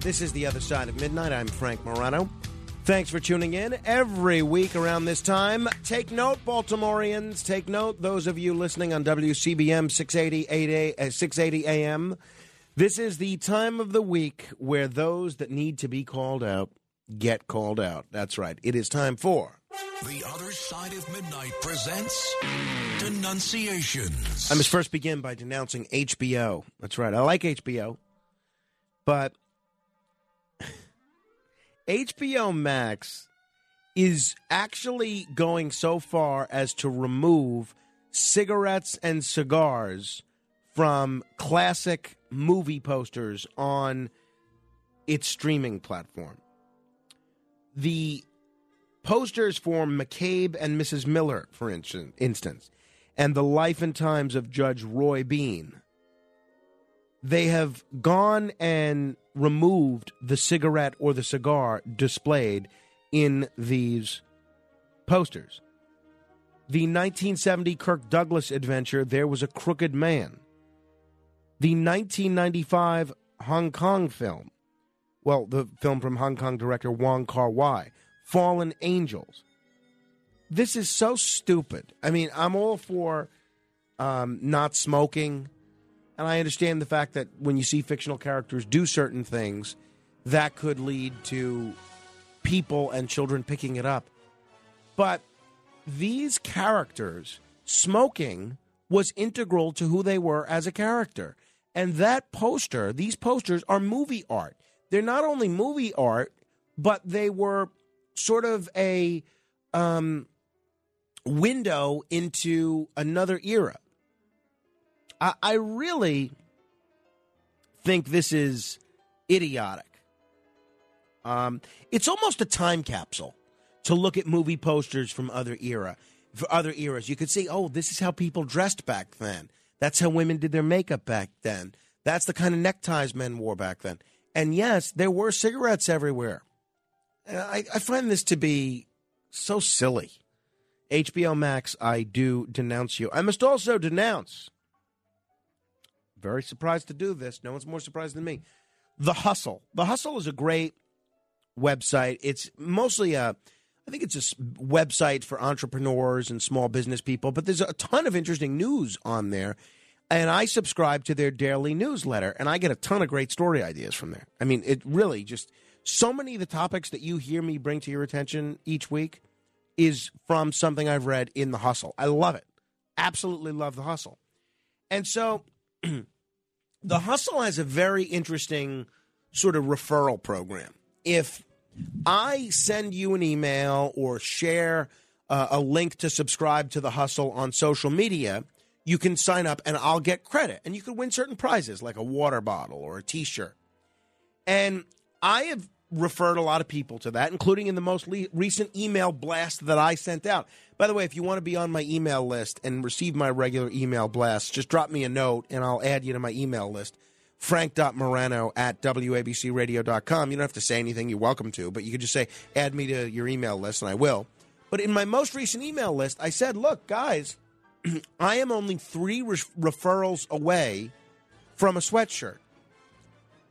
This 0.00 0.22
is 0.22 0.32
The 0.32 0.46
Other 0.46 0.60
Side 0.60 0.88
of 0.88 0.98
Midnight. 0.98 1.30
I'm 1.30 1.46
Frank 1.46 1.84
Morano. 1.84 2.26
Thanks 2.84 3.10
for 3.10 3.20
tuning 3.20 3.52
in 3.52 3.76
every 3.84 4.40
week 4.40 4.74
around 4.74 5.04
this 5.04 5.20
time. 5.20 5.68
Take 5.84 6.10
note, 6.10 6.42
Baltimoreans. 6.46 7.44
Take 7.44 7.68
note, 7.68 8.00
those 8.00 8.26
of 8.26 8.38
you 8.38 8.54
listening 8.54 8.94
on 8.94 9.04
WCBM 9.04 9.90
680, 9.90 10.46
8 10.48 10.70
a, 10.70 11.06
uh, 11.06 11.10
680 11.10 11.66
AM. 11.66 12.16
This 12.76 12.98
is 12.98 13.18
the 13.18 13.36
time 13.36 13.78
of 13.78 13.92
the 13.92 14.00
week 14.00 14.46
where 14.56 14.88
those 14.88 15.36
that 15.36 15.50
need 15.50 15.76
to 15.80 15.88
be 15.88 16.02
called 16.02 16.42
out 16.42 16.70
get 17.18 17.46
called 17.46 17.78
out. 17.78 18.06
That's 18.10 18.38
right. 18.38 18.58
It 18.62 18.74
is 18.74 18.88
time 18.88 19.16
for. 19.16 19.60
The 20.04 20.24
Other 20.26 20.50
Side 20.50 20.94
of 20.94 21.06
Midnight 21.12 21.52
presents 21.60 22.34
Denunciations. 22.98 24.50
I 24.50 24.54
must 24.54 24.70
first 24.70 24.92
begin 24.92 25.20
by 25.20 25.34
denouncing 25.34 25.86
HBO. 25.92 26.64
That's 26.80 26.96
right. 26.96 27.12
I 27.12 27.20
like 27.20 27.42
HBO. 27.42 27.98
But 29.04 29.34
HBO 31.90 32.56
Max 32.56 33.26
is 33.96 34.36
actually 34.48 35.26
going 35.34 35.72
so 35.72 35.98
far 35.98 36.46
as 36.48 36.72
to 36.74 36.88
remove 36.88 37.74
cigarettes 38.12 38.96
and 39.02 39.24
cigars 39.24 40.22
from 40.72 41.24
classic 41.36 42.16
movie 42.30 42.78
posters 42.78 43.44
on 43.58 44.08
its 45.08 45.26
streaming 45.26 45.80
platform. 45.80 46.40
The 47.74 48.22
posters 49.02 49.58
for 49.58 49.84
McCabe 49.84 50.54
and 50.60 50.80
Mrs. 50.80 51.08
Miller, 51.08 51.48
for 51.50 51.68
instance, 51.70 52.70
and 53.16 53.34
the 53.34 53.42
life 53.42 53.82
and 53.82 53.96
times 53.96 54.36
of 54.36 54.48
Judge 54.48 54.84
Roy 54.84 55.24
Bean 55.24 55.80
they 57.22 57.46
have 57.46 57.84
gone 58.00 58.52
and 58.58 59.16
removed 59.34 60.12
the 60.22 60.36
cigarette 60.36 60.94
or 60.98 61.14
the 61.14 61.22
cigar 61.22 61.82
displayed 61.96 62.68
in 63.12 63.48
these 63.56 64.22
posters. 65.06 65.60
The 66.68 66.82
1970 66.82 67.74
Kirk 67.76 68.08
Douglas 68.08 68.50
adventure, 68.50 69.04
There 69.04 69.26
Was 69.26 69.42
a 69.42 69.48
Crooked 69.48 69.94
Man. 69.94 70.38
The 71.58 71.74
1995 71.74 73.12
Hong 73.40 73.72
Kong 73.72 74.08
film, 74.08 74.50
well, 75.24 75.46
the 75.46 75.66
film 75.80 76.00
from 76.00 76.16
Hong 76.16 76.36
Kong 76.36 76.56
director 76.56 76.90
Wong 76.90 77.26
Kar 77.26 77.50
Wai, 77.50 77.90
Fallen 78.24 78.72
Angels. 78.82 79.44
This 80.50 80.76
is 80.76 80.88
so 80.88 81.16
stupid. 81.16 81.92
I 82.02 82.10
mean, 82.10 82.30
I'm 82.34 82.56
all 82.56 82.76
for 82.76 83.28
um, 83.98 84.38
not 84.40 84.74
smoking 84.74 85.48
and 86.20 86.28
I 86.28 86.38
understand 86.38 86.82
the 86.82 86.86
fact 86.86 87.14
that 87.14 87.28
when 87.38 87.56
you 87.56 87.62
see 87.62 87.80
fictional 87.80 88.18
characters 88.18 88.66
do 88.66 88.84
certain 88.84 89.24
things, 89.24 89.74
that 90.26 90.54
could 90.54 90.78
lead 90.78 91.14
to 91.24 91.72
people 92.42 92.90
and 92.90 93.08
children 93.08 93.42
picking 93.42 93.76
it 93.76 93.86
up. 93.86 94.10
But 94.96 95.22
these 95.86 96.36
characters, 96.36 97.40
smoking 97.64 98.58
was 98.90 99.14
integral 99.16 99.72
to 99.72 99.88
who 99.88 100.02
they 100.02 100.18
were 100.18 100.46
as 100.46 100.66
a 100.66 100.72
character. 100.72 101.36
And 101.74 101.94
that 101.94 102.30
poster, 102.32 102.92
these 102.92 103.16
posters 103.16 103.64
are 103.66 103.80
movie 103.80 104.24
art. 104.28 104.58
They're 104.90 105.00
not 105.00 105.24
only 105.24 105.48
movie 105.48 105.94
art, 105.94 106.34
but 106.76 107.00
they 107.02 107.30
were 107.30 107.70
sort 108.12 108.44
of 108.44 108.68
a 108.76 109.24
um, 109.72 110.26
window 111.24 112.02
into 112.10 112.88
another 112.94 113.40
era. 113.42 113.78
I, 115.20 115.34
I 115.42 115.52
really 115.54 116.32
think 117.84 118.06
this 118.06 118.32
is 118.32 118.78
idiotic. 119.30 119.86
Um, 121.24 121.60
it's 121.90 122.08
almost 122.08 122.40
a 122.40 122.46
time 122.46 122.82
capsule 122.82 123.34
to 123.84 123.94
look 123.94 124.16
at 124.16 124.26
movie 124.26 124.56
posters 124.56 125.10
from 125.12 125.30
other 125.30 125.56
era, 125.60 125.96
for 126.34 126.50
other 126.52 126.72
eras. 126.76 127.08
You 127.08 127.16
could 127.16 127.30
see, 127.30 127.48
oh, 127.48 127.68
this 127.68 127.90
is 127.90 127.98
how 127.98 128.10
people 128.10 128.44
dressed 128.44 128.86
back 128.86 129.16
then. 129.18 129.50
That's 129.78 130.00
how 130.00 130.08
women 130.08 130.38
did 130.38 130.52
their 130.52 130.62
makeup 130.62 131.04
back 131.04 131.30
then. 131.42 131.74
That's 132.04 132.24
the 132.24 132.34
kind 132.34 132.54
of 132.54 132.60
neckties 132.60 133.14
men 133.14 133.38
wore 133.38 133.56
back 133.56 133.80
then. 133.80 133.98
And 134.34 134.54
yes, 134.54 134.92
there 134.92 135.10
were 135.10 135.32
cigarettes 135.32 135.88
everywhere. 135.88 136.42
I, 137.28 137.64
I 137.74 137.78
find 137.78 138.10
this 138.10 138.24
to 138.24 138.36
be 138.36 138.86
so 139.30 139.60
silly. 139.60 140.10
HBO 140.90 141.36
Max, 141.36 141.76
I 141.80 142.02
do 142.02 142.46
denounce 142.50 142.98
you. 142.98 143.10
I 143.12 143.22
must 143.22 143.42
also 143.42 143.78
denounce 143.78 144.50
very 146.20 146.42
surprised 146.42 146.88
to 146.88 146.94
do 146.94 147.14
this. 147.14 147.42
No 147.42 147.52
one's 147.52 147.66
more 147.66 147.80
surprised 147.80 148.14
than 148.14 148.24
me. 148.24 148.42
The 148.98 149.12
Hustle. 149.12 149.62
The 149.74 149.86
Hustle 149.86 150.18
is 150.18 150.26
a 150.26 150.32
great 150.32 150.74
website. 151.58 152.18
It's 152.22 152.50
mostly 152.58 153.14
a, 153.14 153.34
I 153.86 153.90
think 153.90 154.02
it's 154.02 154.16
a 154.16 154.36
website 154.62 155.24
for 155.24 155.40
entrepreneurs 155.40 156.30
and 156.30 156.42
small 156.42 156.68
business 156.68 157.00
people, 157.00 157.32
but 157.32 157.46
there's 157.46 157.60
a 157.60 157.72
ton 157.74 158.06
of 158.06 158.14
interesting 158.14 158.56
news 158.56 158.96
on 159.04 159.30
there. 159.30 159.56
And 160.10 160.28
I 160.28 160.44
subscribe 160.44 161.04
to 161.04 161.14
their 161.14 161.30
daily 161.30 161.72
newsletter, 161.72 162.34
and 162.38 162.48
I 162.48 162.58
get 162.58 162.72
a 162.72 162.76
ton 162.76 163.00
of 163.00 163.08
great 163.08 163.30
story 163.30 163.62
ideas 163.62 163.94
from 163.94 164.10
there. 164.10 164.26
I 164.40 164.44
mean, 164.44 164.62
it 164.66 164.82
really 164.84 165.22
just 165.22 165.52
so 165.84 166.12
many 166.12 166.34
of 166.34 166.40
the 166.40 166.46
topics 166.46 166.90
that 166.90 167.00
you 167.00 167.18
hear 167.18 167.42
me 167.42 167.58
bring 167.58 167.80
to 167.80 167.90
your 167.90 168.02
attention 168.02 168.58
each 168.64 168.90
week 168.90 169.22
is 169.76 170.10
from 170.26 170.52
something 170.52 170.88
I've 170.88 171.06
read 171.06 171.30
in 171.34 171.52
The 171.52 171.58
Hustle. 171.58 171.94
I 171.96 172.06
love 172.06 172.34
it. 172.34 172.44
Absolutely 172.98 173.52
love 173.52 173.76
The 173.76 173.82
Hustle. 173.82 174.18
And 174.90 175.06
so 175.06 175.44
the 175.82 176.98
hustle 177.00 177.40
has 177.40 177.58
a 177.58 177.64
very 177.64 178.04
interesting 178.04 178.86
sort 179.32 179.56
of 179.56 179.64
referral 179.64 180.22
program. 180.22 180.74
If 181.04 181.44
I 182.04 182.48
send 182.50 182.94
you 182.94 183.14
an 183.14 183.22
email 183.22 183.92
or 183.94 184.18
share 184.18 184.88
uh, 185.28 185.48
a 185.50 185.60
link 185.60 185.96
to 185.96 186.10
subscribe 186.10 186.70
to 186.70 186.80
the 186.80 186.90
hustle 186.90 187.30
on 187.32 187.52
social 187.52 187.90
media, 187.90 188.44
you 188.84 188.98
can 188.98 189.16
sign 189.16 189.46
up 189.46 189.62
and 189.64 189.76
I'll 189.76 190.00
get 190.00 190.24
credit. 190.24 190.60
And 190.64 190.74
you 190.74 190.82
can 190.82 190.96
win 190.96 191.10
certain 191.10 191.36
prizes 191.36 191.82
like 191.82 191.96
a 191.96 192.02
water 192.02 192.40
bottle 192.40 192.78
or 192.78 192.98
a 192.98 193.02
t 193.02 193.24
shirt. 193.24 193.56
And 194.46 194.84
I 195.22 195.44
have 195.44 195.68
referred 195.90 196.36
a 196.36 196.42
lot 196.42 196.60
of 196.60 196.68
people 196.68 196.98
to 197.00 197.10
that, 197.12 197.32
including 197.32 197.66
in 197.66 197.74
the 197.74 197.80
most 197.80 198.08
le- 198.08 198.26
recent 198.32 198.74
email 198.76 199.12
blast 199.12 199.66
that 199.66 199.78
I 199.78 199.94
sent 199.94 200.26
out. 200.26 200.48
By 200.80 200.86
the 200.86 200.94
way, 200.94 201.04
if 201.04 201.14
you 201.14 201.22
want 201.22 201.36
to 201.36 201.42
be 201.42 201.56
on 201.56 201.70
my 201.70 201.82
email 201.82 202.26
list 202.26 202.58
and 202.64 202.82
receive 202.82 203.14
my 203.14 203.28
regular 203.28 203.68
email 203.70 204.08
blasts, 204.08 204.48
just 204.48 204.70
drop 204.70 204.88
me 204.88 205.04
a 205.04 205.10
note 205.10 205.44
and 205.50 205.62
I'll 205.62 205.82
add 205.84 206.06
you 206.06 206.14
to 206.14 206.18
my 206.18 206.30
email 206.30 206.72
list. 206.72 206.96
Frank.morano 207.36 208.50
at 208.56 208.80
WABCRadio.com. 208.80 210.30
You 210.30 210.36
don't 210.38 210.42
have 210.42 210.54
to 210.54 210.62
say 210.62 210.78
anything, 210.78 211.10
you're 211.10 211.18
welcome 211.18 211.52
to, 211.52 211.70
but 211.70 211.84
you 211.84 211.92
could 211.92 212.00
just 212.00 212.14
say, 212.14 212.28
add 212.56 212.74
me 212.74 212.86
to 212.86 213.10
your 213.10 213.28
email 213.28 213.60
list, 213.60 213.82
and 213.82 213.90
I 213.90 213.94
will. 213.94 214.26
But 214.70 214.80
in 214.80 214.90
my 214.90 215.04
most 215.04 215.34
recent 215.34 215.62
email 215.62 215.94
list, 215.94 216.16
I 216.18 216.30
said, 216.30 216.56
look, 216.56 216.86
guys, 216.86 217.36
I 218.18 218.36
am 218.36 218.50
only 218.50 218.76
three 218.76 219.20
re- 219.20 219.36
referrals 219.60 220.30
away 220.30 220.92
from 221.56 221.76
a 221.76 221.80
sweatshirt 221.80 222.38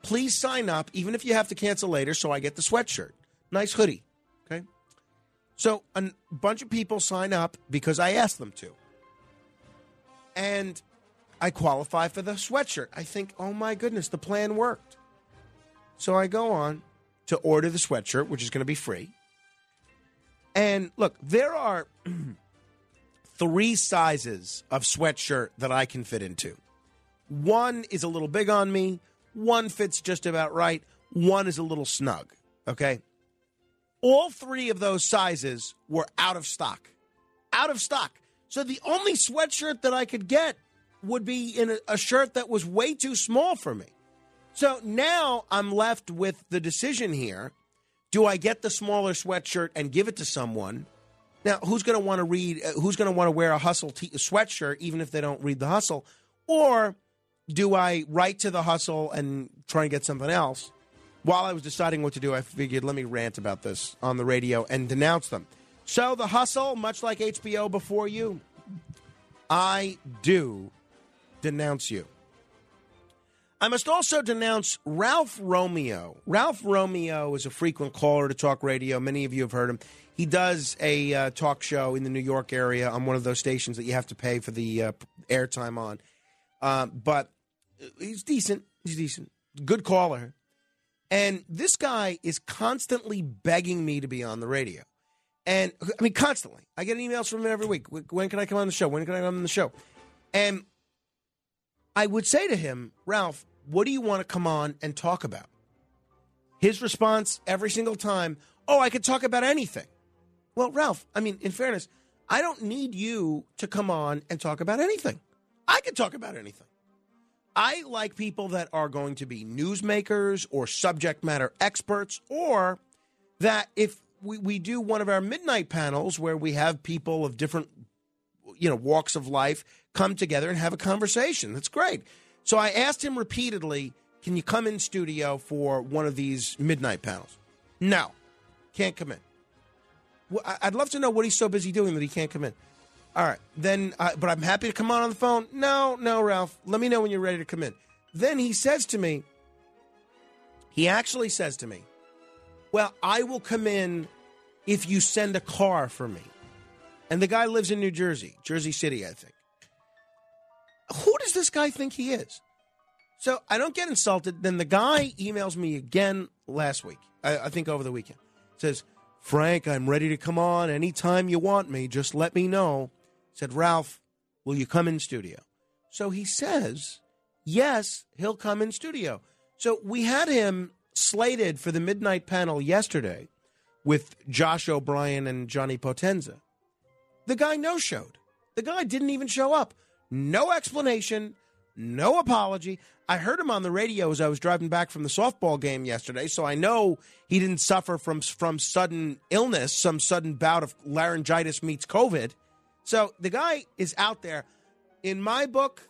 please 0.01 0.35
sign 0.35 0.69
up, 0.69 0.89
even 0.93 1.13
if 1.13 1.25
you 1.25 1.33
have 1.33 1.49
to 1.49 1.55
cancel 1.55 1.89
later, 1.89 2.13
so 2.13 2.31
I 2.31 2.39
get 2.39 2.55
the 2.55 2.61
sweatshirt. 2.61 3.11
Nice 3.51 3.73
hoodie. 3.73 4.01
So 5.59 5.83
a 5.93 6.03
bunch 6.31 6.61
of 6.61 6.69
people 6.69 7.01
sign 7.01 7.33
up 7.33 7.57
because 7.69 7.99
I 7.99 8.11
asked 8.11 8.39
them 8.39 8.53
to. 8.53 8.71
And 10.33 10.81
I 11.41 11.51
qualify 11.51 12.07
for 12.07 12.21
the 12.21 12.31
sweatshirt. 12.35 12.87
I 12.95 13.03
think, 13.03 13.33
oh 13.37 13.51
my 13.51 13.75
goodness, 13.75 14.07
the 14.07 14.17
plan 14.17 14.55
worked. 14.55 14.95
So 15.97 16.15
I 16.15 16.27
go 16.27 16.53
on 16.53 16.81
to 17.25 17.35
order 17.39 17.69
the 17.69 17.77
sweatshirt, 17.77 18.29
which 18.29 18.41
is 18.41 18.49
going 18.49 18.61
to 18.61 18.65
be 18.65 18.73
free. 18.73 19.09
And 20.55 20.91
look, 20.95 21.17
there 21.21 21.53
are 21.53 21.87
three 23.37 23.75
sizes 23.75 24.63
of 24.71 24.83
sweatshirt 24.83 25.49
that 25.57 25.73
I 25.73 25.85
can 25.85 26.05
fit 26.05 26.21
into. 26.21 26.55
One 27.27 27.83
is 27.91 28.03
a 28.03 28.07
little 28.07 28.29
big 28.29 28.49
on 28.49 28.71
me, 28.71 29.01
one 29.33 29.67
fits 29.67 29.99
just 29.99 30.25
about 30.25 30.53
right. 30.53 30.83
One 31.11 31.47
is 31.47 31.57
a 31.57 31.63
little 31.63 31.83
snug. 31.83 32.31
Okay. 32.65 33.01
All 34.01 34.29
three 34.29 34.69
of 34.69 34.79
those 34.79 35.05
sizes 35.07 35.75
were 35.87 36.07
out 36.17 36.37
of 36.37 36.45
stock. 36.45 36.89
Out 37.51 37.69
of 37.69 37.79
stock. 37.81 38.19
So 38.47 38.63
the 38.63 38.79
only 38.85 39.13
sweatshirt 39.13 39.81
that 39.81 39.93
I 39.93 40.05
could 40.05 40.27
get 40.27 40.55
would 41.03 41.25
be 41.25 41.49
in 41.49 41.69
a, 41.69 41.77
a 41.87 41.97
shirt 41.97 42.33
that 42.33 42.49
was 42.49 42.65
way 42.65 42.93
too 42.93 43.15
small 43.15 43.55
for 43.55 43.75
me. 43.75 43.85
So 44.53 44.79
now 44.83 45.45
I'm 45.51 45.71
left 45.71 46.11
with 46.11 46.43
the 46.49 46.59
decision 46.59 47.13
here 47.13 47.51
Do 48.11 48.25
I 48.25 48.37
get 48.37 48.61
the 48.63 48.69
smaller 48.69 49.13
sweatshirt 49.13 49.69
and 49.75 49.91
give 49.91 50.07
it 50.07 50.15
to 50.17 50.25
someone? 50.25 50.87
Now, 51.45 51.59
who's 51.59 51.83
going 51.83 51.97
to 51.97 52.03
want 52.03 52.19
to 52.19 52.23
read? 52.23 52.61
Uh, 52.63 52.71
who's 52.73 52.95
going 52.95 53.05
to 53.05 53.15
want 53.15 53.27
to 53.27 53.31
wear 53.31 53.51
a 53.51 53.57
hustle 53.57 53.91
t- 53.91 54.09
sweatshirt 54.09 54.77
even 54.79 54.99
if 54.99 55.11
they 55.11 55.21
don't 55.21 55.41
read 55.43 55.59
the 55.59 55.67
hustle? 55.67 56.05
Or 56.47 56.95
do 57.47 57.75
I 57.75 58.05
write 58.09 58.39
to 58.39 58.51
the 58.51 58.63
hustle 58.63 59.11
and 59.11 59.49
try 59.67 59.83
and 59.83 59.91
get 59.91 60.05
something 60.05 60.29
else? 60.29 60.71
While 61.23 61.45
I 61.45 61.53
was 61.53 61.61
deciding 61.61 62.01
what 62.01 62.13
to 62.13 62.19
do, 62.19 62.33
I 62.33 62.41
figured 62.41 62.83
let 62.83 62.95
me 62.95 63.03
rant 63.03 63.37
about 63.37 63.61
this 63.61 63.95
on 64.01 64.17
the 64.17 64.25
radio 64.25 64.65
and 64.69 64.87
denounce 64.87 65.29
them. 65.29 65.47
So 65.85 66.15
the 66.15 66.27
hustle, 66.27 66.75
much 66.75 67.03
like 67.03 67.19
HBO 67.19 67.69
before 67.69 68.07
you, 68.07 68.39
I 69.49 69.97
do 70.21 70.71
denounce 71.41 71.89
you. 71.89 72.05
I 73.61 73.67
must 73.67 73.89
also 73.89 74.21
denounce 74.21 74.79
Ralph 74.85 75.37
Romeo. 75.41 76.15
Ralph 76.25 76.61
Romeo 76.63 77.35
is 77.35 77.45
a 77.45 77.49
frequent 77.49 77.91
caller 77.93 78.29
to 78.29 78.33
talk 78.33 78.63
radio. 78.63 78.99
Many 78.99 79.25
of 79.25 79.33
you 79.33 79.41
have 79.41 79.51
heard 79.51 79.69
him. 79.69 79.79
He 80.15 80.25
does 80.25 80.77
a 80.79 81.13
uh, 81.13 81.29
talk 81.31 81.61
show 81.63 81.95
in 81.95 82.03
the 82.03 82.09
New 82.09 82.19
York 82.19 82.53
area 82.53 82.89
on 82.89 83.05
one 83.05 83.15
of 83.15 83.23
those 83.23 83.39
stations 83.39 83.77
that 83.77 83.83
you 83.83 83.93
have 83.93 84.07
to 84.07 84.15
pay 84.15 84.39
for 84.39 84.51
the 84.51 84.83
uh, 84.83 84.91
airtime 85.29 85.77
on. 85.77 85.99
Uh, 86.61 86.85
but 86.85 87.31
he's 87.99 88.23
decent. 88.23 88.63
He's 88.83 88.95
decent. 88.95 89.31
Good 89.65 89.83
caller. 89.83 90.35
And 91.11 91.43
this 91.49 91.75
guy 91.75 92.19
is 92.21 92.39
constantly 92.39 93.21
begging 93.21 93.85
me 93.85 93.99
to 93.99 94.07
be 94.07 94.23
on 94.23 94.39
the 94.39 94.47
radio. 94.47 94.83
And 95.45 95.71
I 95.81 96.03
mean, 96.03 96.13
constantly. 96.13 96.61
I 96.77 96.83
get 96.83 96.97
emails 96.97 97.29
from 97.29 97.41
him 97.41 97.51
every 97.51 97.65
week. 97.65 97.87
When 97.89 98.29
can 98.29 98.39
I 98.39 98.45
come 98.45 98.57
on 98.57 98.67
the 98.67 98.73
show? 98.73 98.87
When 98.87 99.05
can 99.05 99.15
I 99.15 99.19
come 99.19 99.35
on 99.35 99.41
the 99.41 99.47
show? 99.47 99.71
And 100.33 100.65
I 101.95 102.05
would 102.05 102.27
say 102.27 102.47
to 102.47 102.55
him, 102.55 102.91
Ralph, 103.05 103.45
what 103.65 103.85
do 103.85 103.91
you 103.91 104.01
want 104.01 104.19
to 104.19 104.23
come 104.23 104.45
on 104.45 104.75
and 104.81 104.95
talk 104.95 105.23
about? 105.23 105.47
His 106.59 106.81
response 106.81 107.41
every 107.47 107.71
single 107.71 107.95
time, 107.95 108.37
oh, 108.67 108.79
I 108.79 108.89
could 108.89 109.03
talk 109.03 109.23
about 109.23 109.43
anything. 109.43 109.87
Well, 110.55 110.71
Ralph, 110.71 111.07
I 111.15 111.19
mean, 111.21 111.39
in 111.41 111.51
fairness, 111.51 111.87
I 112.29 112.41
don't 112.41 112.61
need 112.61 112.93
you 112.93 113.45
to 113.57 113.67
come 113.67 113.89
on 113.89 114.21
and 114.29 114.39
talk 114.39 114.61
about 114.61 114.79
anything. 114.79 115.19
I 115.67 115.81
can 115.81 115.95
talk 115.95 116.13
about 116.13 116.35
anything. 116.35 116.67
I 117.59 117.83
like 117.85 118.15
people 118.15 118.47
that 118.49 118.69
are 118.71 118.87
going 118.87 119.15
to 119.15 119.25
be 119.25 119.43
newsmakers 119.43 120.47
or 120.49 120.65
subject 120.65 121.25
matter 121.25 121.51
experts, 121.59 122.21
or 122.29 122.79
that 123.41 123.67
if 123.75 123.97
we, 124.21 124.37
we 124.37 124.59
do 124.59 124.79
one 124.79 125.01
of 125.01 125.09
our 125.09 125.19
midnight 125.19 125.67
panels 125.67 126.17
where 126.17 126.37
we 126.37 126.53
have 126.53 126.81
people 126.83 127.25
of 127.25 127.35
different 127.35 127.67
you 128.57 128.69
know 128.69 128.77
walks 128.77 129.17
of 129.17 129.27
life 129.27 129.65
come 129.93 130.15
together 130.15 130.49
and 130.49 130.57
have 130.57 130.71
a 130.71 130.77
conversation. 130.77 131.53
That's 131.53 131.67
great. 131.67 132.03
So 132.45 132.57
I 132.57 132.69
asked 132.69 133.03
him 133.03 133.17
repeatedly, 133.17 133.91
"Can 134.23 134.37
you 134.37 134.43
come 134.43 134.65
in 134.65 134.79
studio 134.79 135.37
for 135.37 135.81
one 135.81 136.05
of 136.05 136.15
these 136.15 136.57
midnight 136.59 137.01
panels?" 137.01 137.37
No, 137.81 138.13
can't 138.71 138.95
come 138.95 139.11
in. 139.11 139.19
I'd 140.61 140.75
love 140.75 140.91
to 140.91 140.99
know 140.99 141.09
what 141.09 141.25
he's 141.25 141.37
so 141.37 141.49
busy 141.49 141.73
doing 141.73 141.93
that 141.93 142.01
he 142.01 142.07
can't 142.07 142.31
come 142.31 142.45
in. 142.45 142.53
All 143.15 143.25
right, 143.25 143.39
then, 143.57 143.93
uh, 143.99 144.11
but 144.17 144.29
I'm 144.29 144.41
happy 144.41 144.67
to 144.67 144.73
come 144.73 144.91
on 144.91 145.01
on 145.01 145.09
the 145.09 145.15
phone. 145.15 145.47
No, 145.51 145.97
no, 145.99 146.21
Ralph. 146.21 146.57
Let 146.65 146.79
me 146.79 146.89
know 146.89 147.01
when 147.01 147.11
you're 147.11 147.19
ready 147.19 147.39
to 147.39 147.45
come 147.45 147.63
in. 147.63 147.73
Then 148.13 148.39
he 148.39 148.53
says 148.53 148.85
to 148.87 148.97
me, 148.97 149.23
he 150.69 150.87
actually 150.87 151.29
says 151.29 151.57
to 151.57 151.67
me, 151.67 151.83
Well, 152.71 152.93
I 153.01 153.23
will 153.23 153.39
come 153.39 153.67
in 153.67 154.07
if 154.65 154.87
you 154.87 155.01
send 155.01 155.35
a 155.35 155.41
car 155.41 155.89
for 155.89 156.07
me. 156.07 156.21
And 157.09 157.21
the 157.21 157.27
guy 157.27 157.47
lives 157.47 157.71
in 157.71 157.79
New 157.79 157.91
Jersey, 157.91 158.35
Jersey 158.43 158.71
City, 158.71 159.05
I 159.05 159.09
think. 159.09 159.33
Who 161.03 161.15
does 161.19 161.33
this 161.33 161.49
guy 161.49 161.71
think 161.71 161.93
he 161.93 162.13
is? 162.13 162.39
So 163.19 163.39
I 163.49 163.57
don't 163.57 163.75
get 163.75 163.89
insulted. 163.89 164.43
Then 164.43 164.57
the 164.57 164.65
guy 164.65 165.13
emails 165.19 165.55
me 165.55 165.75
again 165.75 166.29
last 166.47 166.85
week, 166.85 166.99
I, 167.23 167.37
I 167.39 167.49
think 167.49 167.67
over 167.67 167.83
the 167.83 167.91
weekend. 167.91 168.19
Says, 168.57 168.83
Frank, 169.19 169.67
I'm 169.67 169.89
ready 169.89 170.09
to 170.09 170.17
come 170.17 170.37
on 170.39 170.69
anytime 170.69 171.29
you 171.29 171.39
want 171.39 171.69
me. 171.69 171.87
Just 171.87 172.15
let 172.15 172.35
me 172.35 172.47
know 172.47 172.91
said, 173.33 173.53
Ralph, 173.53 174.01
will 174.45 174.55
you 174.55 174.65
come 174.65 174.87
in 174.87 174.99
studio? 174.99 175.39
So 175.89 176.09
he 176.09 176.25
says, 176.25 176.99
yes, 177.43 178.05
he'll 178.17 178.35
come 178.35 178.61
in 178.61 178.71
studio. 178.71 179.21
So 179.57 179.79
we 179.83 180.03
had 180.03 180.27
him 180.27 180.71
slated 180.93 181.59
for 181.59 181.71
the 181.71 181.79
midnight 181.79 182.25
panel 182.25 182.61
yesterday 182.61 183.27
with 183.83 184.15
Josh 184.27 184.69
O'Brien 184.69 185.27
and 185.27 185.47
Johnny 185.47 185.77
Potenza. 185.77 186.35
The 187.25 187.35
guy 187.35 187.55
no 187.55 187.77
showed. 187.77 188.17
The 188.55 188.61
guy 188.61 188.83
didn't 188.83 189.09
even 189.09 189.27
show 189.27 189.53
up. 189.53 189.73
No 190.11 190.51
explanation, 190.51 191.35
no 191.75 192.19
apology. 192.19 192.79
I 193.07 193.17
heard 193.17 193.39
him 193.39 193.49
on 193.49 193.63
the 193.63 193.71
radio 193.71 194.11
as 194.11 194.21
I 194.21 194.27
was 194.27 194.39
driving 194.39 194.69
back 194.69 194.91
from 194.91 195.03
the 195.03 195.09
softball 195.09 195.59
game 195.59 195.85
yesterday, 195.85 196.27
so 196.27 196.45
I 196.45 196.55
know 196.55 196.99
he 197.27 197.39
didn't 197.39 197.59
suffer 197.59 197.97
from 197.97 198.21
from 198.21 198.59
sudden 198.59 199.19
illness, 199.29 199.73
some 199.73 199.99
sudden 199.99 200.35
bout 200.35 200.61
of 200.61 200.75
laryngitis 200.85 201.63
meets 201.63 201.85
COVID. 201.85 202.31
So 202.83 203.13
the 203.19 203.29
guy 203.29 203.65
is 203.77 203.93
out 203.97 204.21
there. 204.21 204.45
In 205.03 205.21
my 205.21 205.45
book, 205.45 205.87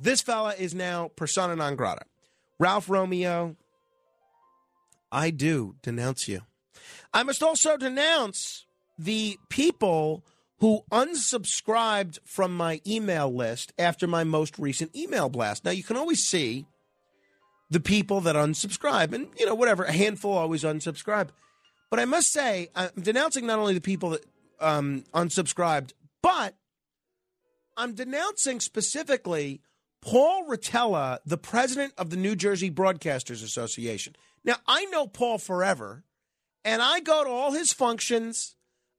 this 0.00 0.20
fella 0.20 0.54
is 0.58 0.74
now 0.74 1.10
persona 1.16 1.56
non 1.56 1.76
grata. 1.76 2.02
Ralph 2.58 2.88
Romeo, 2.88 3.56
I 5.10 5.30
do 5.30 5.76
denounce 5.82 6.28
you. 6.28 6.42
I 7.12 7.22
must 7.22 7.42
also 7.42 7.76
denounce 7.76 8.66
the 8.98 9.38
people 9.48 10.24
who 10.58 10.82
unsubscribed 10.90 12.18
from 12.24 12.56
my 12.56 12.80
email 12.86 13.32
list 13.32 13.72
after 13.78 14.06
my 14.06 14.24
most 14.24 14.58
recent 14.58 14.94
email 14.94 15.28
blast. 15.28 15.64
Now, 15.64 15.70
you 15.70 15.84
can 15.84 15.96
always 15.96 16.24
see 16.24 16.66
the 17.70 17.80
people 17.80 18.20
that 18.22 18.34
unsubscribe, 18.34 19.12
and, 19.12 19.28
you 19.38 19.46
know, 19.46 19.54
whatever, 19.54 19.84
a 19.84 19.92
handful 19.92 20.32
always 20.32 20.64
unsubscribe. 20.64 21.28
But 21.90 22.00
I 22.00 22.06
must 22.06 22.32
say, 22.32 22.68
I'm 22.74 22.90
denouncing 23.00 23.46
not 23.46 23.58
only 23.58 23.74
the 23.74 23.80
people 23.80 24.10
that 24.10 24.24
um, 24.60 25.04
unsubscribed, 25.14 25.92
but 26.22 26.56
I'm 27.76 27.94
denouncing 27.94 28.60
specifically 28.60 29.60
Paul 30.00 30.46
Rotella, 30.48 31.18
the 31.24 31.38
president 31.38 31.94
of 31.96 32.10
the 32.10 32.16
New 32.16 32.36
Jersey 32.36 32.70
Broadcasters 32.70 33.42
Association. 33.42 34.16
Now, 34.44 34.56
I 34.66 34.84
know 34.86 35.06
Paul 35.06 35.38
forever, 35.38 36.04
and 36.64 36.80
I 36.82 37.00
go 37.00 37.24
to 37.24 37.30
all 37.30 37.52
his 37.52 37.72
functions. 37.72 38.56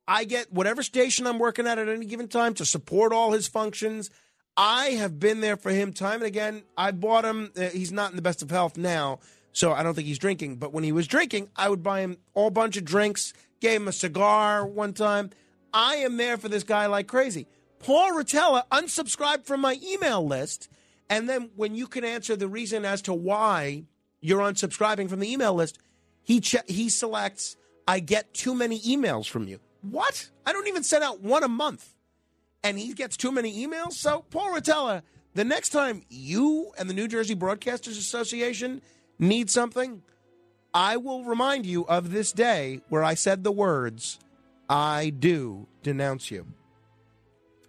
I 0.08 0.24
get 0.24 0.52
whatever 0.52 0.84
station 0.84 1.28
I'm 1.28 1.40
working 1.40 1.68
at 1.68 1.78
at 1.78 1.88
any 1.88 2.06
given 2.06 2.28
time 2.28 2.54
to 2.56 2.66
support 2.66 3.14
all 3.14 3.32
his 3.32 3.48
functions. 3.48 4.10
I 4.58 4.92
have 4.92 5.20
been 5.20 5.42
there 5.42 5.56
for 5.56 5.70
him 5.72 5.94
time 5.94 6.16
and 6.16 6.24
again. 6.24 6.64
I 6.78 6.92
bought 6.92 7.24
him. 7.26 7.52
Uh, 7.56 7.70
he's 7.70 7.92
not 7.92 8.10
in 8.10 8.16
the 8.16 8.22
best 8.22 8.42
of 8.42 8.50
health 8.50 8.78
now, 8.78 9.20
so 9.54 9.72
I 9.72 9.84
don't 9.84 9.94
think 9.94 10.08
he's 10.08 10.20
drinking. 10.20 10.58
But 10.58 10.74
when 10.74 10.84
he 10.84 10.92
was 10.92 11.08
drinking, 11.08 11.50
I 11.56 11.70
would 11.70 11.84
buy 11.84 12.02
him 12.02 12.18
all 12.34 12.50
bunch 12.50 12.76
of 12.76 12.84
drinks. 12.84 13.34
Gave 13.62 13.82
him 13.82 13.88
a 13.88 13.94
cigar 13.94 14.66
one 14.66 14.94
time. 14.94 15.30
I 15.74 15.96
am 15.98 16.18
there 16.18 16.38
for 16.38 16.50
this 16.50 16.64
guy 16.64 16.86
like 16.88 17.08
crazy. 17.08 17.48
Paul 17.80 18.12
Rotella 18.12 18.64
unsubscribed 18.72 19.46
from 19.46 19.62
my 19.62 19.80
email 19.84 20.26
list. 20.26 20.70
And 21.10 21.28
then 21.28 21.50
when 21.56 21.76
you 21.76 21.88
can 21.88 22.04
answer 22.04 22.36
the 22.36 22.48
reason 22.48 22.86
as 22.86 23.02
to 23.04 23.14
why 23.14 23.86
you're 24.22 24.42
unsubscribing 24.42 25.10
from 25.10 25.20
the 25.20 25.32
email 25.32 25.54
list, 25.54 25.80
he 26.22 26.40
che- 26.40 26.60
he 26.68 26.90
selects 26.90 27.56
I 27.88 28.00
get 28.00 28.34
too 28.34 28.54
many 28.54 28.80
emails 28.82 29.28
from 29.28 29.48
you. 29.48 29.60
What? 29.82 30.30
I 30.46 30.54
don't 30.54 30.68
even 30.68 30.84
send 30.84 31.04
out 31.04 31.22
one 31.22 31.44
a 31.44 31.48
month. 31.48 31.96
And 32.64 32.78
he 32.78 32.94
gets 32.94 33.18
too 33.18 33.32
many 33.32 33.66
emails. 33.66 33.94
So 33.94 34.26
Paul 34.30 34.54
Rotella, 34.54 35.02
the 35.34 35.46
next 35.46 35.70
time 35.70 36.04
you 36.10 36.72
and 36.78 36.90
the 36.90 36.94
New 36.94 37.08
Jersey 37.08 37.36
Broadcasters 37.36 37.98
Association 37.98 38.82
need 39.18 39.50
something, 39.50 40.04
I 40.74 40.98
will 40.98 41.24
remind 41.24 41.66
you 41.66 41.86
of 41.88 42.12
this 42.12 42.32
day 42.32 42.82
where 42.90 43.04
I 43.04 43.16
said 43.16 43.44
the 43.44 43.52
words 43.52 44.20
I 44.70 45.10
do 45.10 45.68
denounce 45.82 46.30
you. 46.30 46.46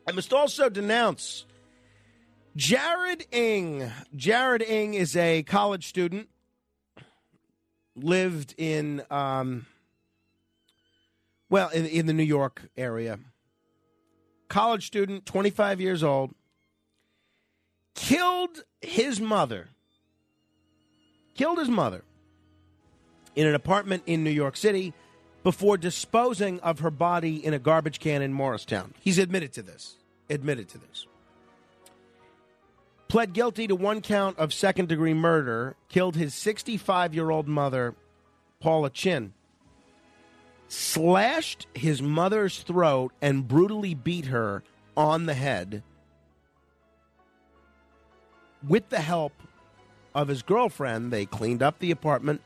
I 0.07 0.13
must 0.13 0.33
also 0.33 0.69
denounce 0.69 1.47
Jared 2.57 3.27
Ng. 3.33 3.91
Jared 4.15 4.63
Ng 4.63 4.95
is 4.95 5.17
a 5.17 5.43
college 5.45 5.87
student, 5.87 6.29
lived 7.97 8.55
in, 8.59 9.03
um, 9.11 9.67
well, 11.49 11.71
in, 11.71 11.87
in 11.87 12.07
the 12.07 12.13
New 12.13 12.25
York 12.25 12.63
area. 12.77 13.19
College 14.49 14.87
student, 14.87 15.25
25 15.25 15.81
years 15.81 16.03
old, 16.03 16.35
killed 17.95 18.65
his 18.83 19.21
mother. 19.21 19.69
Killed 21.35 21.59
his 21.59 21.69
mother 21.69 22.03
in 23.37 23.47
an 23.47 23.55
apartment 23.55 24.03
in 24.07 24.25
New 24.25 24.31
York 24.31 24.57
City 24.57 24.93
before 25.43 25.77
disposing 25.77 26.61
of 26.61 26.81
her 26.81 26.91
body 26.91 27.45
in 27.45 27.55
a 27.55 27.59
garbage 27.59 27.99
can 27.99 28.23
in 28.23 28.33
Morristown. 28.33 28.95
He's 29.01 29.19
admitted 29.19 29.53
to 29.55 29.63
this. 29.63 29.97
Admitted 30.29 30.69
to 30.71 30.79
this. 30.79 31.07
Pled 33.09 33.33
guilty 33.33 33.67
to 33.67 33.75
one 33.75 34.03
count 34.03 34.39
of 34.39 34.55
second 34.55 34.89
degree 34.89 35.15
murder, 35.15 35.75
killed 35.89 36.15
his 36.15 36.35
65 36.35 37.15
year 37.15 37.31
old 37.31 37.49
mother, 37.49 37.95
Paula 38.61 38.91
Chin, 38.91 39.33
slashed 40.69 41.67
his 41.75 42.01
mother's 42.01 42.61
throat, 42.63 43.13
and 43.21 43.49
brutally 43.49 43.95
beat 43.95 44.27
her 44.27 44.63
on 44.97 45.27
the 45.27 45.35
head 45.35 45.83
with 48.67 48.89
the 48.91 49.01
help 49.01 49.33
of 50.15 50.29
his 50.29 50.43
girlfriend. 50.43 51.13
They 51.13 51.27
cleaned 51.27 51.63
up 51.63 51.81
the 51.81 51.91
apartment 51.91 52.43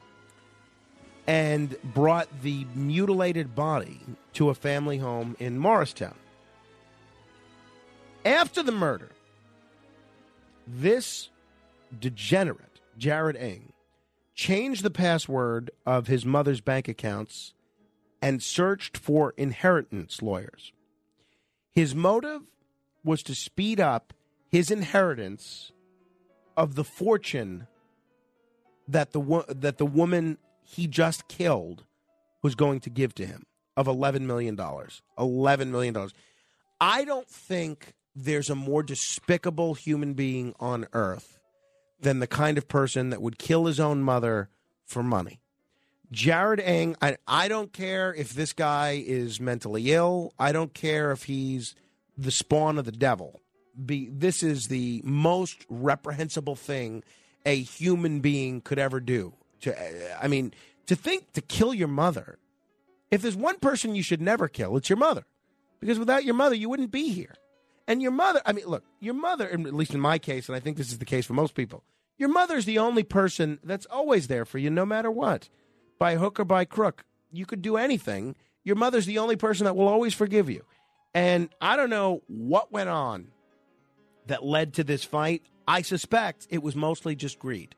and 1.26 1.76
brought 1.82 2.28
the 2.42 2.66
mutilated 2.74 3.54
body 3.54 4.00
to 4.34 4.50
a 4.50 4.54
family 4.54 4.98
home 4.98 5.36
in 5.38 5.58
Morristown. 5.58 6.14
After 8.24 8.62
the 8.62 8.72
murder, 8.72 9.10
this 10.66 11.28
degenerate, 11.98 12.80
Jared 12.96 13.36
Ng, 13.36 13.72
changed 14.34 14.82
the 14.82 14.90
password 14.90 15.70
of 15.86 16.06
his 16.06 16.24
mother's 16.24 16.60
bank 16.60 16.88
accounts 16.88 17.54
and 18.20 18.42
searched 18.42 18.96
for 18.96 19.34
inheritance 19.36 20.22
lawyers. 20.22 20.72
His 21.74 21.94
motive 21.94 22.42
was 23.04 23.22
to 23.24 23.34
speed 23.34 23.80
up 23.80 24.14
his 24.50 24.70
inheritance 24.70 25.72
of 26.56 26.74
the 26.74 26.84
fortune 26.84 27.66
that 28.88 29.12
the 29.12 29.20
wo- 29.20 29.44
that 29.48 29.78
the 29.78 29.86
woman 29.86 30.38
he 30.64 30.86
just 30.86 31.28
killed 31.28 31.84
was 32.42 32.54
going 32.54 32.80
to 32.80 32.90
give 32.90 33.14
to 33.14 33.26
him 33.26 33.44
of 33.76 33.86
11 33.86 34.26
million 34.26 34.56
dollars. 34.56 35.02
11 35.18 35.70
million 35.70 35.94
dollars. 35.94 36.12
I 36.80 37.04
don't 37.04 37.28
think 37.28 37.94
there's 38.14 38.50
a 38.50 38.54
more 38.54 38.82
despicable 38.82 39.74
human 39.74 40.14
being 40.14 40.54
on 40.60 40.86
earth 40.92 41.38
than 42.00 42.20
the 42.20 42.26
kind 42.26 42.58
of 42.58 42.68
person 42.68 43.10
that 43.10 43.22
would 43.22 43.38
kill 43.38 43.66
his 43.66 43.80
own 43.80 44.02
mother 44.02 44.48
for 44.84 45.02
money. 45.02 45.40
Jared 46.10 46.60
Ng, 46.60 46.96
I, 47.02 47.16
I 47.26 47.48
don't 47.48 47.72
care 47.72 48.14
if 48.14 48.34
this 48.34 48.52
guy 48.52 49.02
is 49.04 49.40
mentally 49.40 49.92
ill. 49.92 50.32
I 50.38 50.52
don't 50.52 50.72
care 50.72 51.10
if 51.10 51.24
he's 51.24 51.74
the 52.16 52.30
spawn 52.30 52.78
of 52.78 52.84
the 52.84 52.92
devil. 52.92 53.40
Be, 53.84 54.08
this 54.10 54.42
is 54.42 54.68
the 54.68 55.00
most 55.04 55.64
reprehensible 55.68 56.54
thing 56.54 57.02
a 57.44 57.56
human 57.60 58.20
being 58.20 58.60
could 58.60 58.78
ever 58.78 59.00
do. 59.00 59.34
To, 59.62 59.78
uh, 59.78 60.18
I 60.20 60.28
mean, 60.28 60.52
to 60.86 60.94
think 60.94 61.32
to 61.32 61.40
kill 61.40 61.72
your 61.74 61.88
mother. 61.88 62.38
If 63.10 63.22
there's 63.22 63.36
one 63.36 63.58
person 63.58 63.94
you 63.94 64.02
should 64.02 64.20
never 64.20 64.48
kill, 64.48 64.76
it's 64.76 64.90
your 64.90 64.96
mother, 64.96 65.24
because 65.80 65.98
without 65.98 66.24
your 66.24 66.34
mother, 66.34 66.54
you 66.54 66.68
wouldn't 66.68 66.90
be 66.90 67.10
here. 67.10 67.34
And 67.86 68.02
your 68.02 68.10
mother, 68.10 68.40
I 68.44 68.52
mean, 68.52 68.66
look, 68.66 68.82
your 69.00 69.14
mother, 69.14 69.48
at 69.48 69.74
least 69.74 69.94
in 69.94 70.00
my 70.00 70.18
case, 70.18 70.48
and 70.48 70.56
I 70.56 70.60
think 70.60 70.76
this 70.76 70.90
is 70.90 70.98
the 70.98 71.04
case 71.04 71.26
for 71.26 71.34
most 71.34 71.54
people, 71.54 71.84
your 72.16 72.28
mother's 72.28 72.64
the 72.64 72.78
only 72.78 73.02
person 73.02 73.58
that's 73.62 73.86
always 73.86 74.26
there 74.26 74.44
for 74.44 74.58
you, 74.58 74.70
no 74.70 74.86
matter 74.86 75.10
what, 75.10 75.48
by 75.98 76.16
hook 76.16 76.40
or 76.40 76.44
by 76.44 76.64
crook. 76.64 77.04
You 77.32 77.46
could 77.46 77.62
do 77.62 77.76
anything. 77.76 78.36
Your 78.62 78.76
mother's 78.76 79.06
the 79.06 79.18
only 79.18 79.36
person 79.36 79.64
that 79.64 79.76
will 79.76 79.88
always 79.88 80.14
forgive 80.14 80.48
you. 80.48 80.64
And 81.12 81.50
I 81.60 81.76
don't 81.76 81.90
know 81.90 82.22
what 82.26 82.72
went 82.72 82.88
on 82.88 83.28
that 84.26 84.44
led 84.44 84.74
to 84.74 84.84
this 84.84 85.04
fight. 85.04 85.42
I 85.68 85.82
suspect 85.82 86.46
it 86.50 86.62
was 86.62 86.74
mostly 86.74 87.14
just 87.14 87.38
greed. 87.38 87.74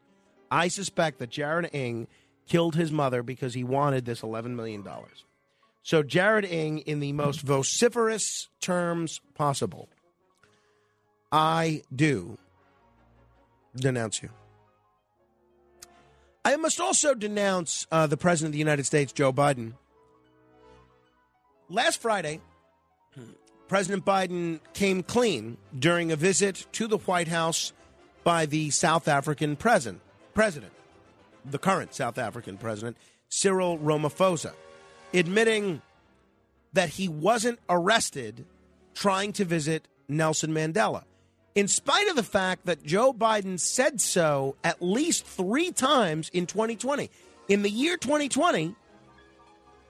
I 0.50 0.68
suspect 0.68 1.18
that 1.18 1.30
Jared 1.30 1.70
Ng 1.72 2.06
killed 2.48 2.74
his 2.74 2.92
mother 2.92 3.22
because 3.22 3.54
he 3.54 3.64
wanted 3.64 4.04
this 4.04 4.20
$11 4.20 4.54
million. 4.54 4.86
So, 5.82 6.02
Jared 6.02 6.44
Ng, 6.44 6.78
in 6.78 7.00
the 7.00 7.12
most 7.12 7.40
vociferous 7.40 8.48
terms 8.60 9.20
possible, 9.34 9.88
I 11.30 11.82
do 11.94 12.38
denounce 13.76 14.22
you. 14.22 14.30
I 16.44 16.56
must 16.56 16.80
also 16.80 17.14
denounce 17.14 17.86
uh, 17.90 18.06
the 18.06 18.16
President 18.16 18.50
of 18.50 18.52
the 18.52 18.58
United 18.58 18.86
States, 18.86 19.12
Joe 19.12 19.32
Biden. 19.32 19.72
Last 21.68 22.00
Friday, 22.00 22.40
President 23.68 24.04
Biden 24.04 24.60
came 24.72 25.02
clean 25.02 25.56
during 25.76 26.12
a 26.12 26.16
visit 26.16 26.66
to 26.72 26.86
the 26.86 26.98
White 26.98 27.26
House 27.26 27.72
by 28.22 28.46
the 28.46 28.70
South 28.70 29.08
African 29.08 29.56
president, 29.56 30.00
president, 30.36 30.72
the 31.46 31.58
current 31.58 31.94
South 31.94 32.18
African 32.18 32.58
president, 32.58 32.98
Cyril 33.30 33.78
Ramaphosa, 33.78 34.52
admitting 35.14 35.80
that 36.74 36.90
he 36.90 37.08
wasn't 37.08 37.58
arrested 37.70 38.44
trying 38.94 39.32
to 39.32 39.46
visit 39.46 39.88
Nelson 40.08 40.52
Mandela 40.52 41.04
in 41.54 41.68
spite 41.68 42.06
of 42.08 42.16
the 42.16 42.22
fact 42.22 42.66
that 42.66 42.84
Joe 42.84 43.14
Biden 43.14 43.58
said 43.58 43.98
so 43.98 44.56
at 44.62 44.82
least 44.82 45.24
three 45.24 45.72
times 45.72 46.28
in 46.34 46.44
2020. 46.46 47.10
In 47.48 47.62
the 47.62 47.70
year 47.70 47.96
2020, 47.96 48.74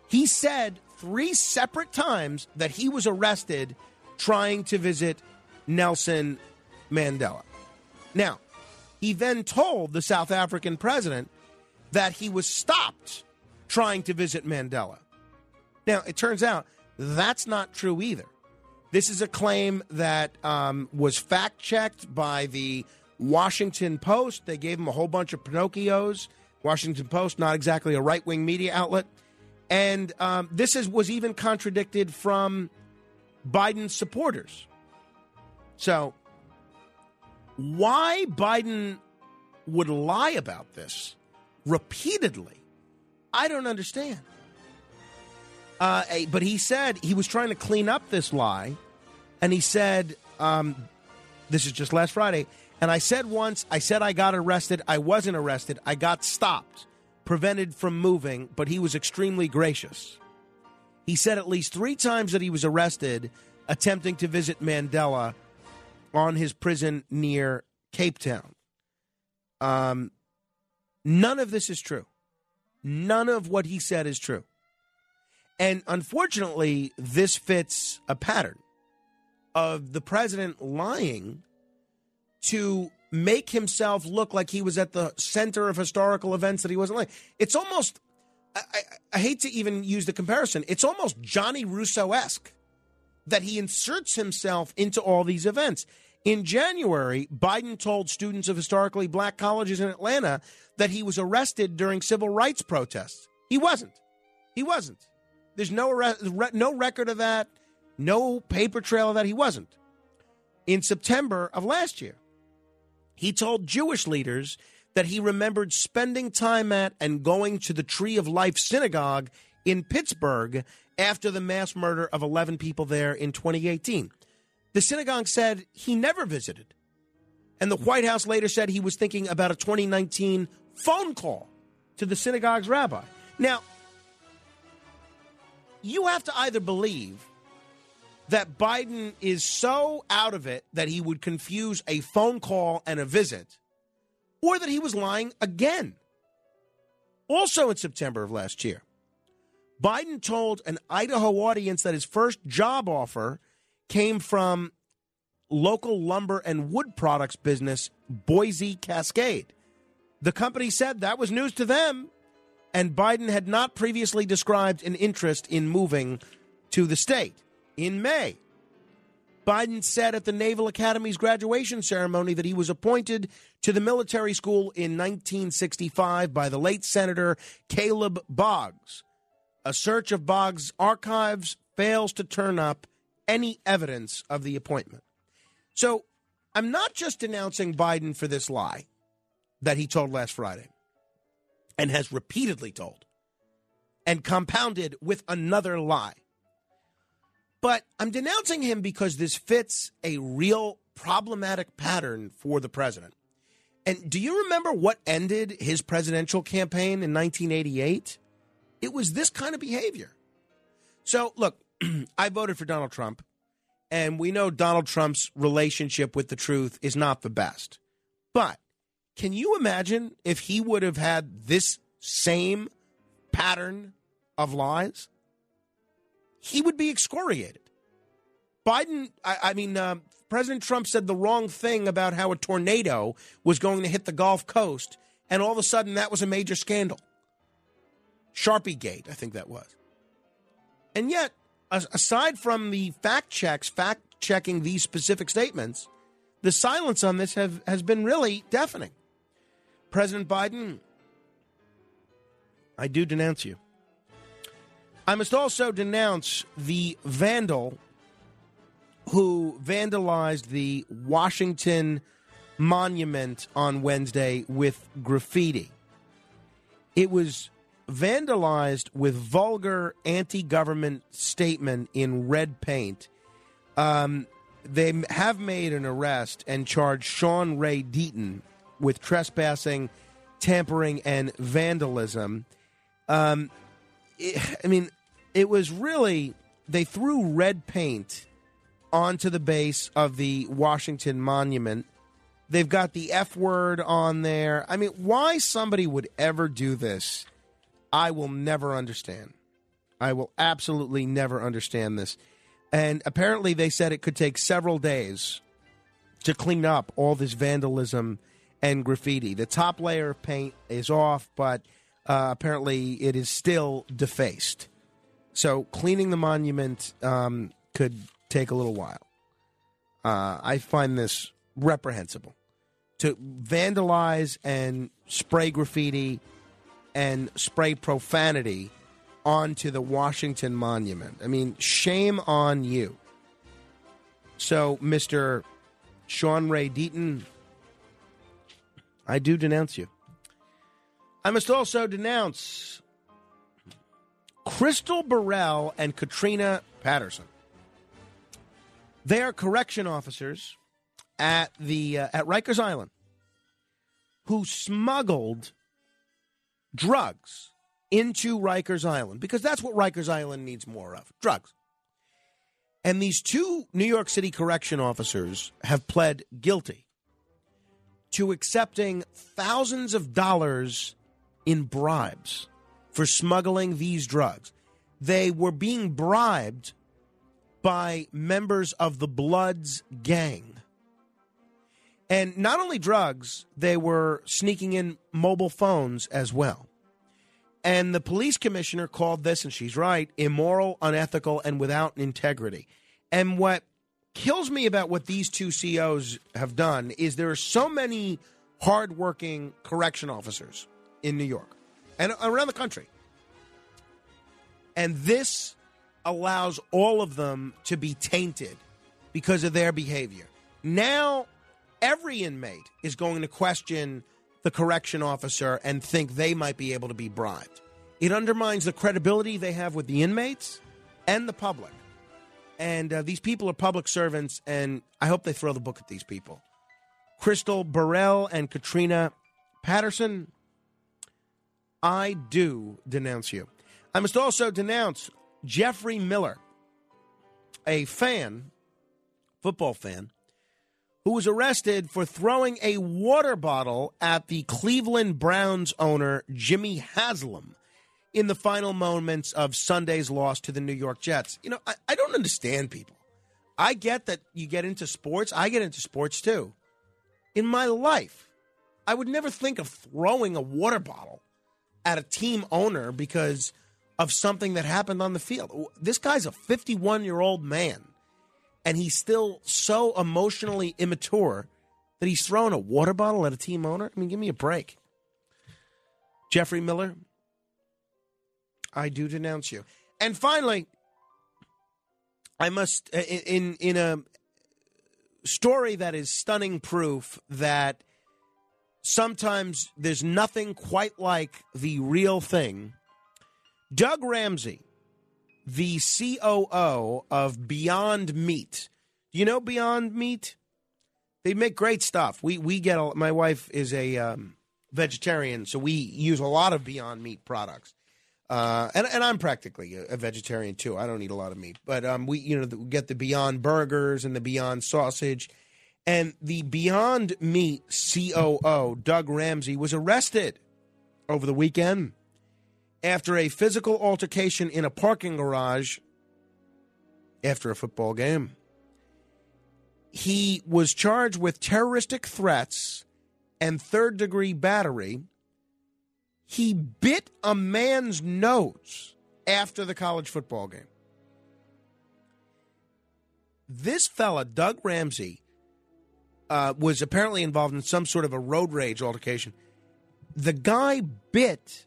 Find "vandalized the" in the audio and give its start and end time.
259.65-260.85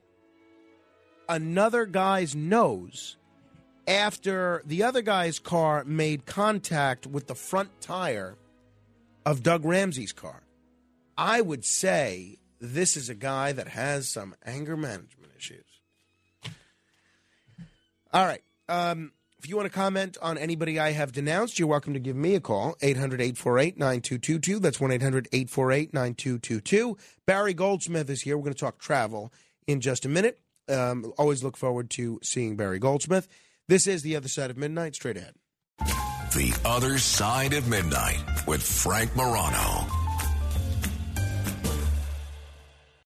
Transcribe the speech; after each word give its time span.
another 1.30 1.86
guy's 1.86 2.36
nose 2.36 3.16
after 3.88 4.62
the 4.66 4.84
other 4.84 5.02
guy's 5.02 5.40
car 5.40 5.84
made 5.86 6.26
contact 6.26 7.08
with 7.08 7.28
the 7.28 7.36
front 7.36 7.70
tire 7.80 8.36
of 9.26 9.44
Doug 9.44 9.64
Ramsey's 9.64 10.12
car. 10.12 10.42
I 11.18 11.42
would 11.42 11.64
say 11.64 12.40
this 12.60 12.98
is 12.98 13.10
a 13.10 13.16
guy 13.16 13.52
that 13.52 13.70
has 13.70 14.08
some 14.08 14.36
anger 14.46 14.76
management 14.76 15.32
issues. 15.38 15.66
All 18.12 18.26
right. 18.26 18.42
Um, 18.68 19.12
if 19.38 19.48
you 19.48 19.56
want 19.56 19.68
to 19.68 19.74
comment 19.74 20.18
on 20.22 20.38
anybody 20.38 20.80
I 20.80 20.92
have 20.92 21.14
denounced, 21.14 21.60
you're 21.60 21.68
welcome 21.68 21.94
to 21.94 22.00
give 22.00 22.16
me 22.16 22.36
a 22.36 22.42
call, 22.42 22.76
800 22.82 23.22
848 23.22 23.78
9222. 23.78 24.60
That's 24.60 24.80
1 24.80 24.92
800 24.92 25.28
848 25.32 25.94
9222. 25.94 26.98
Barry 27.26 27.54
Goldsmith 27.54 28.10
is 28.10 28.22
here. 28.22 28.38
We're 28.38 28.44
going 28.44 28.54
to 28.54 28.60
talk 28.60 28.80
travel 28.80 29.32
in 29.66 29.80
just 29.80 30.06
a 30.06 30.10
minute. 30.10 30.40
Um, 30.70 31.12
always 31.18 31.44
look 31.44 31.58
forward 31.58 31.90
to 31.92 32.20
seeing 32.24 32.56
Barry 32.56 32.80
Goldsmith. 32.80 33.28
This 33.68 33.88
is 33.88 34.02
The 34.02 34.16
Other 34.16 34.28
Side 34.28 34.52
of 34.52 34.58
Midnight. 34.58 34.96
Straight 34.96 35.18
ahead. 35.18 35.36
The 35.80 36.54
Other 36.64 37.00
Side 37.00 37.54
of 37.54 37.68
Midnight 37.68 38.24
with 38.48 38.62
Frank 38.62 39.16
Morano. 39.16 39.88